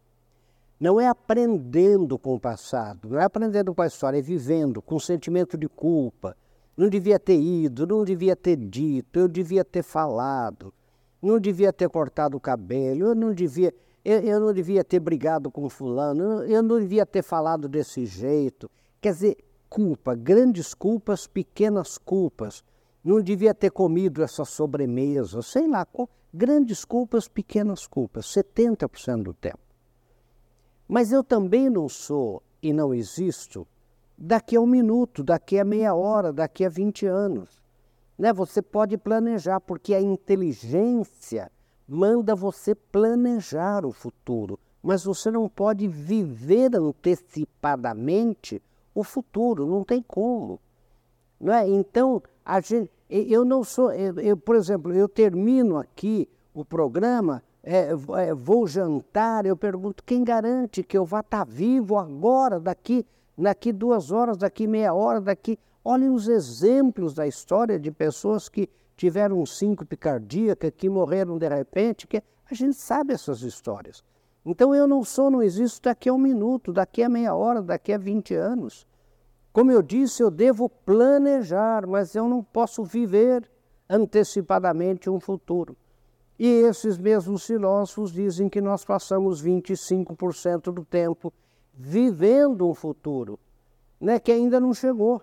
Não 0.80 1.00
é 1.00 1.06
aprendendo 1.06 2.18
com 2.18 2.34
o 2.34 2.40
passado, 2.40 3.10
não 3.10 3.20
é 3.20 3.22
aprendendo 3.22 3.72
com 3.72 3.82
a 3.82 3.86
história, 3.86 4.18
é 4.18 4.22
vivendo 4.22 4.82
com 4.82 4.98
sentimento 4.98 5.56
de 5.56 5.68
culpa. 5.68 6.36
Não 6.76 6.88
devia 6.88 7.20
ter 7.20 7.38
ido, 7.40 7.86
não 7.86 8.02
devia 8.04 8.34
ter 8.34 8.56
dito, 8.56 9.20
eu 9.20 9.28
devia 9.28 9.64
ter 9.64 9.84
falado, 9.84 10.74
não 11.22 11.38
devia 11.38 11.72
ter 11.72 11.88
cortado 11.88 12.36
o 12.36 12.40
cabelo, 12.40 13.06
eu 13.06 13.14
não 13.14 13.32
devia 13.32 13.72
eu, 14.04 14.20
eu 14.20 14.40
não 14.40 14.52
devia 14.52 14.82
ter 14.82 15.00
brigado 15.00 15.50
com 15.50 15.68
fulano, 15.68 16.42
eu 16.44 16.62
não 16.62 16.78
devia 16.78 17.04
ter 17.04 17.22
falado 17.22 17.68
desse 17.68 18.06
jeito. 18.06 18.70
Quer 19.00 19.12
dizer, 19.12 19.36
culpa, 19.68 20.14
grandes 20.14 20.74
culpas, 20.74 21.26
pequenas 21.26 21.98
culpas. 21.98 22.64
Não 23.02 23.20
devia 23.20 23.54
ter 23.54 23.70
comido 23.70 24.22
essa 24.22 24.44
sobremesa, 24.44 25.40
sei 25.42 25.66
lá, 25.66 25.86
grandes 26.32 26.84
culpas, 26.84 27.28
pequenas 27.28 27.86
culpas, 27.86 28.26
70% 28.26 29.22
do 29.22 29.32
tempo. 29.32 29.58
Mas 30.86 31.12
eu 31.12 31.22
também 31.22 31.70
não 31.70 31.88
sou 31.88 32.42
e 32.62 32.72
não 32.72 32.92
existo 32.92 33.66
daqui 34.18 34.56
a 34.56 34.60
um 34.60 34.66
minuto, 34.66 35.22
daqui 35.22 35.58
a 35.58 35.64
meia 35.64 35.94
hora, 35.94 36.32
daqui 36.32 36.64
a 36.64 36.68
20 36.68 37.06
anos. 37.06 37.62
Né? 38.18 38.32
Você 38.32 38.60
pode 38.60 38.98
planejar, 38.98 39.60
porque 39.60 39.94
a 39.94 40.00
inteligência 40.00 41.50
manda 41.90 42.36
você 42.36 42.72
planejar 42.72 43.84
o 43.84 43.90
futuro, 43.90 44.60
mas 44.80 45.02
você 45.02 45.28
não 45.28 45.48
pode 45.48 45.88
viver 45.88 46.76
antecipadamente 46.76 48.62
o 48.94 49.02
futuro, 49.02 49.66
não 49.66 49.82
tem 49.82 50.00
como. 50.00 50.60
Não 51.40 51.52
é? 51.52 51.68
Então, 51.68 52.22
a 52.44 52.60
gente, 52.60 52.88
eu 53.08 53.44
não 53.44 53.64
sou, 53.64 53.92
eu, 53.92 54.20
eu, 54.20 54.36
por 54.36 54.54
exemplo, 54.54 54.92
eu 54.92 55.08
termino 55.08 55.78
aqui 55.78 56.28
o 56.54 56.64
programa, 56.64 57.42
é, 57.62 57.88
é, 57.88 58.34
vou 58.34 58.68
jantar, 58.68 59.44
eu 59.44 59.56
pergunto, 59.56 60.04
quem 60.04 60.22
garante 60.22 60.84
que 60.84 60.96
eu 60.96 61.04
vá 61.04 61.20
estar 61.20 61.44
tá 61.44 61.50
vivo 61.50 61.98
agora, 61.98 62.60
daqui, 62.60 63.04
daqui 63.36 63.72
duas 63.72 64.12
horas, 64.12 64.36
daqui 64.36 64.68
meia 64.68 64.94
hora, 64.94 65.20
daqui. 65.20 65.58
Olhem 65.84 66.10
os 66.10 66.28
exemplos 66.28 67.14
da 67.14 67.26
história 67.26 67.80
de 67.80 67.90
pessoas 67.90 68.48
que 68.48 68.68
tiveram 69.00 69.40
um 69.40 69.46
síncope 69.46 69.96
cardíaca, 69.96 70.70
que 70.70 70.86
morreram 70.86 71.38
de 71.38 71.48
repente, 71.48 72.06
que 72.06 72.18
a 72.18 72.54
gente 72.54 72.76
sabe 72.76 73.14
essas 73.14 73.40
histórias. 73.40 74.04
Então 74.44 74.74
eu 74.74 74.86
não 74.86 75.02
sou, 75.02 75.30
não 75.30 75.42
existo 75.42 75.80
daqui 75.84 76.10
a 76.10 76.12
um 76.12 76.18
minuto, 76.18 76.70
daqui 76.70 77.02
a 77.02 77.08
meia 77.08 77.34
hora, 77.34 77.62
daqui 77.62 77.94
a 77.94 77.98
20 77.98 78.34
anos. 78.34 78.86
Como 79.54 79.72
eu 79.72 79.80
disse, 79.80 80.22
eu 80.22 80.30
devo 80.30 80.68
planejar, 80.68 81.86
mas 81.86 82.14
eu 82.14 82.28
não 82.28 82.42
posso 82.44 82.84
viver 82.84 83.50
antecipadamente 83.88 85.08
um 85.08 85.18
futuro. 85.18 85.74
E 86.38 86.46
esses 86.46 86.98
mesmos 86.98 87.46
filósofos 87.46 88.12
dizem 88.12 88.50
que 88.50 88.60
nós 88.60 88.84
passamos 88.84 89.42
25% 89.42 90.70
do 90.70 90.84
tempo 90.84 91.32
vivendo 91.72 92.68
um 92.68 92.74
futuro, 92.74 93.38
né, 93.98 94.20
que 94.20 94.30
ainda 94.30 94.60
não 94.60 94.74
chegou, 94.74 95.22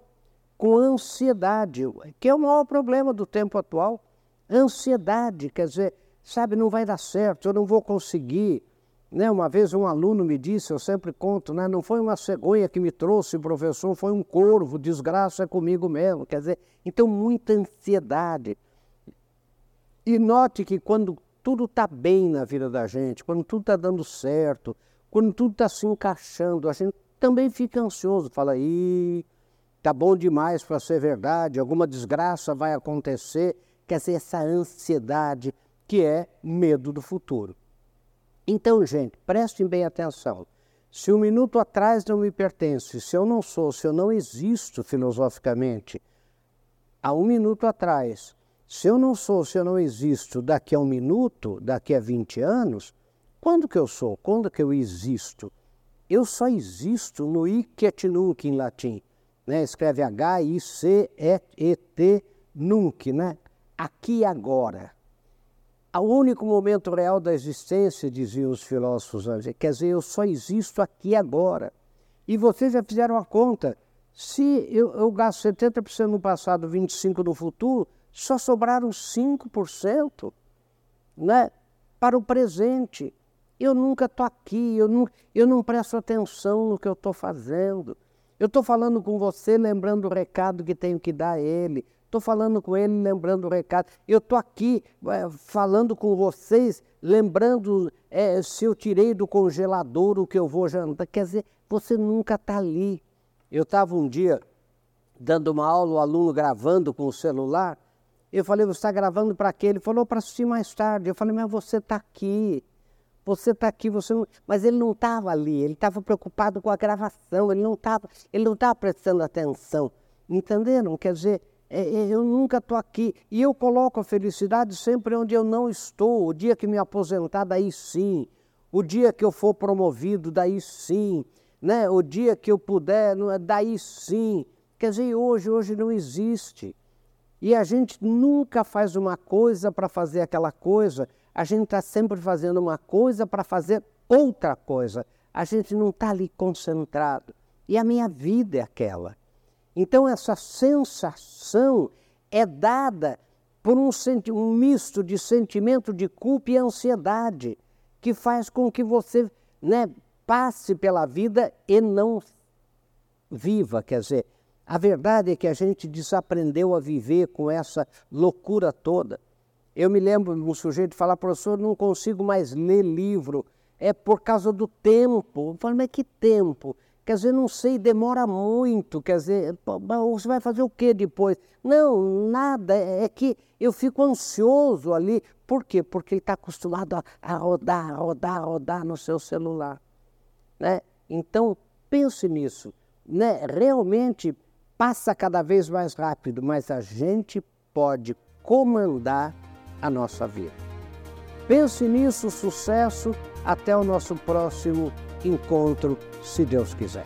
com 0.57 0.75
ansiedade, 0.77 1.83
que 2.19 2.27
é 2.27 2.33
o 2.33 2.39
maior 2.39 2.65
problema 2.65 3.13
do 3.13 3.25
tempo 3.25 3.57
atual. 3.57 4.03
Ansiedade, 4.49 5.49
quer 5.49 5.67
dizer, 5.67 5.93
sabe, 6.23 6.55
não 6.55 6.69
vai 6.69 6.85
dar 6.85 6.97
certo, 6.97 7.47
eu 7.47 7.53
não 7.53 7.65
vou 7.65 7.81
conseguir. 7.81 8.63
Né, 9.09 9.31
uma 9.31 9.47
vez 9.47 9.73
um 9.73 9.87
aluno 9.87 10.25
me 10.25 10.37
disse, 10.37 10.73
eu 10.73 10.79
sempre 10.79 11.13
conto, 11.13 11.53
né, 11.53 11.65
não 11.65 11.81
foi 11.81 12.01
uma 12.01 12.17
cegonha 12.17 12.67
que 12.67 12.77
me 12.77 12.91
trouxe, 12.91 13.39
professor, 13.39 13.95
foi 13.95 14.11
um 14.11 14.21
corvo, 14.21 14.77
desgraça 14.77 15.43
é 15.43 15.47
comigo 15.47 15.87
mesmo. 15.87 16.25
Quer 16.25 16.39
dizer, 16.39 16.59
então 16.85 17.07
muita 17.07 17.53
ansiedade. 17.53 18.57
E 20.05 20.19
note 20.19 20.65
que 20.65 20.79
quando 20.79 21.17
tudo 21.41 21.65
está 21.65 21.87
bem 21.87 22.29
na 22.29 22.43
vida 22.43 22.69
da 22.69 22.85
gente, 22.87 23.23
quando 23.23 23.43
tudo 23.43 23.61
está 23.61 23.77
dando 23.77 24.03
certo, 24.03 24.75
quando 25.09 25.33
tudo 25.33 25.53
está 25.53 25.69
se 25.69 25.87
encaixando, 25.87 26.67
a 26.67 26.73
gente 26.73 26.93
também 27.17 27.49
fica 27.49 27.79
ansioso, 27.81 28.29
fala, 28.29 28.57
ih, 28.57 29.25
tá 29.81 29.93
bom 29.93 30.15
demais 30.15 30.63
para 30.63 30.79
ser 30.79 30.99
verdade, 30.99 31.59
alguma 31.59 31.87
desgraça 31.87 32.53
vai 32.53 32.73
acontecer. 32.73 33.55
Quer 33.85 33.99
dizer, 33.99 34.13
essa 34.13 34.39
ansiedade 34.39 35.53
que 35.87 36.03
é 36.03 36.27
medo 36.43 36.91
do 36.91 37.01
futuro. 37.01 37.55
Então, 38.45 38.85
gente, 38.85 39.17
prestem 39.25 39.67
bem 39.67 39.85
atenção. 39.85 40.45
Se 40.91 41.11
um 41.11 41.17
minuto 41.17 41.59
atrás 41.59 42.03
não 42.05 42.17
me 42.17 42.31
pertence, 42.31 42.99
se 42.99 43.15
eu 43.15 43.25
não 43.25 43.41
sou, 43.41 43.71
se 43.71 43.85
eu 43.87 43.93
não 43.93 44.11
existo 44.11 44.83
filosoficamente, 44.83 46.01
há 47.01 47.13
um 47.13 47.23
minuto 47.23 47.65
atrás 47.65 48.37
se 48.67 48.89
eu 48.89 48.97
não 48.97 49.15
sou, 49.15 49.45
se 49.45 49.57
eu 49.57 49.63
não 49.63 49.79
existo 49.79 50.41
daqui 50.41 50.75
a 50.75 50.79
um 50.79 50.85
minuto, 50.85 51.57
daqui 51.61 51.95
a 51.95 52.01
20 52.01 52.41
anos, 52.41 52.93
quando 53.39 53.65
que 53.65 53.77
eu 53.77 53.87
sou? 53.87 54.17
Quando 54.17 54.51
que 54.51 54.61
eu 54.61 54.73
existo? 54.73 55.49
Eu 56.09 56.25
só 56.25 56.49
existo 56.49 57.25
no 57.25 57.47
hic 57.47 57.85
et 57.85 58.09
nunc 58.09 58.45
em 58.45 58.57
latim. 58.57 59.01
Né? 59.47 59.63
Escreve 59.63 60.03
H-I-C-E-T 60.03 61.13
nunc, 62.53 63.11
né? 63.13 63.37
Aqui 63.77 64.19
e 64.19 64.25
agora. 64.25 64.91
O 65.95 66.01
único 66.01 66.45
momento 66.45 66.93
real 66.93 67.19
da 67.19 67.33
existência, 67.33 68.11
diziam 68.11 68.51
os 68.51 68.61
filósofos 68.61 69.27
antes, 69.27 69.51
quer 69.57 69.71
dizer, 69.71 69.87
eu 69.87 70.01
só 70.01 70.25
existo 70.25 70.81
aqui 70.81 71.09
e 71.09 71.15
agora. 71.15 71.73
E 72.27 72.37
vocês 72.37 72.73
já 72.73 72.83
fizeram 72.83 73.17
a 73.17 73.25
conta. 73.25 73.75
Se 74.13 74.67
eu, 74.69 74.93
eu 74.93 75.09
gasto 75.11 75.47
70% 75.47 76.07
no 76.07 76.19
passado, 76.19 76.67
25% 76.69 77.23
no 77.23 77.33
futuro, 77.33 77.87
só 78.11 78.37
sobraram 78.37 78.89
5% 78.89 80.33
né, 81.15 81.49
para 81.99 82.17
o 82.17 82.21
presente. 82.21 83.13
Eu 83.59 83.73
nunca 83.73 84.05
estou 84.05 84.25
aqui, 84.25 84.77
eu 84.77 84.87
não, 84.87 85.07
eu 85.33 85.47
não 85.47 85.63
presto 85.63 85.97
atenção 85.97 86.69
no 86.69 86.77
que 86.77 86.87
eu 86.87 86.93
estou 86.93 87.13
fazendo. 87.13 87.97
Eu 88.39 88.47
estou 88.47 88.61
falando 88.61 89.01
com 89.01 89.17
você, 89.17 89.57
lembrando 89.57 90.05
o 90.05 90.13
recado 90.13 90.63
que 90.63 90.75
tenho 90.75 90.99
que 90.99 91.11
dar 91.11 91.33
a 91.33 91.39
ele. 91.39 91.85
Estou 92.05 92.21
falando 92.21 92.61
com 92.61 92.77
ele, 92.77 93.01
lembrando 93.01 93.45
o 93.45 93.49
recado. 93.49 93.87
Eu 94.07 94.19
estou 94.19 94.37
aqui 94.37 94.83
é, 95.07 95.29
falando 95.29 95.95
com 95.95 96.15
vocês, 96.15 96.83
lembrando 97.01 97.91
é, 98.09 98.41
se 98.41 98.65
eu 98.65 98.73
tirei 98.73 99.13
do 99.13 99.27
congelador 99.27 100.19
o 100.19 100.27
que 100.27 100.37
eu 100.37 100.47
vou 100.47 100.69
jantar. 100.69 101.07
Quer 101.07 101.25
dizer, 101.25 101.45
você 101.69 101.97
nunca 101.97 102.35
está 102.35 102.57
ali. 102.57 103.01
Eu 103.51 103.63
estava 103.63 103.95
um 103.95 104.07
dia 104.07 104.39
dando 105.19 105.49
uma 105.49 105.67
aula, 105.67 105.93
o 105.93 105.99
aluno 105.99 106.31
gravando 106.31 106.93
com 106.93 107.07
o 107.07 107.13
celular, 107.13 107.77
eu 108.31 108.43
falei, 108.43 108.65
você 108.65 108.77
está 108.77 108.91
gravando 108.91 109.33
para 109.33 109.53
quê? 109.53 109.67
Ele 109.67 109.79
falou, 109.79 110.05
para 110.05 110.19
assistir 110.19 110.45
mais 110.45 110.73
tarde. 110.73 111.09
Eu 111.09 111.15
falei, 111.15 111.33
mas 111.33 111.49
você 111.49 111.77
está 111.77 111.95
aqui. 111.95 112.63
Você 113.27 113.51
está 113.51 113.67
aqui, 113.67 113.89
você 113.89 114.13
não... 114.13 114.25
Mas 114.47 114.63
ele 114.63 114.77
não 114.77 114.93
estava 114.93 115.29
ali, 115.29 115.61
ele 115.61 115.73
estava 115.73 116.01
preocupado 116.01 116.61
com 116.61 116.69
a 116.69 116.77
gravação, 116.77 117.51
ele 117.51 117.61
não 117.61 117.73
estava 117.73 118.07
ele 118.31 118.45
não 118.45 118.53
estava 118.53 118.73
prestando 118.73 119.21
atenção. 119.21 119.91
Entenderam? 120.29 120.97
Quer 120.97 121.11
dizer, 121.11 121.41
é, 121.69 121.81
é, 121.81 122.07
eu 122.07 122.23
nunca 122.23 122.59
estou 122.59 122.77
aqui. 122.77 123.13
E 123.29 123.41
eu 123.41 123.53
coloco 123.53 123.99
a 123.99 124.03
felicidade 124.03 124.77
sempre 124.77 125.13
onde 125.13 125.35
eu 125.35 125.43
não 125.43 125.69
estou. 125.69 126.25
O 126.25 126.33
dia 126.33 126.55
que 126.55 126.65
me 126.65 126.77
aposentar, 126.77 127.43
daí 127.43 127.69
sim. 127.69 128.27
O 128.71 128.81
dia 128.81 129.11
que 129.11 129.25
eu 129.25 129.31
for 129.31 129.53
promovido, 129.53 130.31
daí 130.31 130.61
sim. 130.61 131.25
Né? 131.61 131.89
O 131.89 132.01
dia 132.01 132.33
que 132.33 132.49
eu 132.49 132.57
puder, 132.57 133.13
daí 133.39 133.77
sim. 133.77 134.45
Quer 134.79 134.91
dizer, 134.91 135.15
hoje, 135.15 135.49
hoje 135.49 135.75
não 135.75 135.91
existe. 135.91 136.73
E 137.41 137.53
a 137.53 137.65
gente 137.65 138.01
nunca 138.01 138.63
faz 138.63 138.95
uma 138.95 139.17
coisa 139.17 139.69
para 139.69 139.89
fazer 139.89 140.21
aquela 140.21 140.51
coisa, 140.51 141.09
a 141.37 141.43
gente 141.43 141.65
está 141.65 141.83
sempre 141.83 142.19
fazendo 142.19 142.59
uma 142.59 142.79
coisa 142.79 143.27
para 143.27 143.43
fazer 143.43 143.83
outra 144.09 144.55
coisa. 144.55 145.05
A 145.31 145.45
gente 145.45 145.75
não 145.75 145.89
está 145.89 146.09
ali 146.09 146.29
concentrado. 146.35 147.31
E 147.67 147.77
a 147.77 147.83
minha 147.83 148.09
vida 148.09 148.57
é 148.57 148.61
aquela. 148.61 149.15
Então, 149.75 150.07
essa 150.07 150.35
sensação 150.35 151.91
é 152.31 152.43
dada 152.43 153.19
por 153.61 153.77
um, 153.77 153.91
um 154.31 154.51
misto 154.51 155.03
de 155.03 155.19
sentimento 155.19 155.93
de 155.93 156.09
culpa 156.09 156.49
e 156.49 156.57
ansiedade, 156.57 157.55
que 158.01 158.15
faz 158.15 158.49
com 158.49 158.71
que 158.71 158.83
você 158.83 159.29
né, 159.61 159.87
passe 160.25 160.73
pela 160.73 161.05
vida 161.05 161.53
e 161.67 161.79
não 161.79 162.19
viva. 163.29 163.83
Quer 163.83 163.99
dizer, 163.99 164.25
a 164.65 164.79
verdade 164.79 165.33
é 165.33 165.35
que 165.35 165.47
a 165.47 165.53
gente 165.53 165.87
desaprendeu 165.87 166.73
a 166.73 166.79
viver 166.79 167.27
com 167.27 167.51
essa 167.51 167.87
loucura 168.11 168.73
toda. 168.73 169.19
Eu 169.79 169.91
me 169.91 169.99
lembro 169.99 170.33
de 170.33 170.41
um 170.41 170.55
sujeito 170.55 170.95
falar, 170.95 171.15
professor, 171.15 171.55
não 171.55 171.75
consigo 171.75 172.23
mais 172.23 172.51
ler 172.51 172.81
livro, 172.81 173.45
é 173.77 173.93
por 173.93 174.21
causa 174.21 174.51
do 174.51 174.67
tempo. 174.67 175.51
Eu 175.51 175.57
falei, 175.59 175.77
mas 175.77 175.89
que 175.91 176.03
tempo? 176.03 176.75
Quer 177.05 177.13
dizer, 177.13 177.31
não 177.31 177.47
sei, 177.47 177.77
demora 177.77 178.25
muito, 178.25 179.03
quer 179.03 179.17
dizer, 179.17 179.55
você 179.63 180.27
vai 180.27 180.41
fazer 180.41 180.63
o 180.63 180.69
que 180.69 180.95
depois? 180.95 181.37
Não, 181.63 182.27
nada, 182.27 182.75
é, 182.75 183.03
é 183.03 183.07
que 183.07 183.37
eu 183.59 183.71
fico 183.71 184.01
ansioso 184.01 184.95
ali. 184.95 185.21
Por 185.45 185.63
quê? 185.63 185.83
Porque 185.83 186.15
ele 186.15 186.21
está 186.21 186.33
acostumado 186.33 186.95
a, 186.95 187.03
a 187.21 187.37
rodar, 187.37 187.99
rodar, 187.99 188.43
rodar 188.43 188.83
no 188.83 188.97
seu 188.97 189.19
celular. 189.19 189.79
Né? 190.59 190.81
Então, 191.07 191.55
pense 191.87 192.27
nisso. 192.27 192.73
Né? 193.05 193.45
Realmente 193.45 194.35
passa 194.75 195.13
cada 195.13 195.43
vez 195.43 195.69
mais 195.69 195.93
rápido, 195.93 196.41
mas 196.41 196.71
a 196.71 196.81
gente 196.81 197.39
pode 197.71 198.17
comandar 198.41 199.35
a 199.81 199.89
nossa 199.89 200.27
vida. 200.27 200.53
Pense 201.47 201.87
nisso, 201.87 202.29
sucesso. 202.29 203.15
Até 203.45 203.75
o 203.75 203.83
nosso 203.83 204.15
próximo 204.15 204.91
encontro, 205.23 205.97
se 206.21 206.43
Deus 206.43 206.73
quiser. 206.73 207.05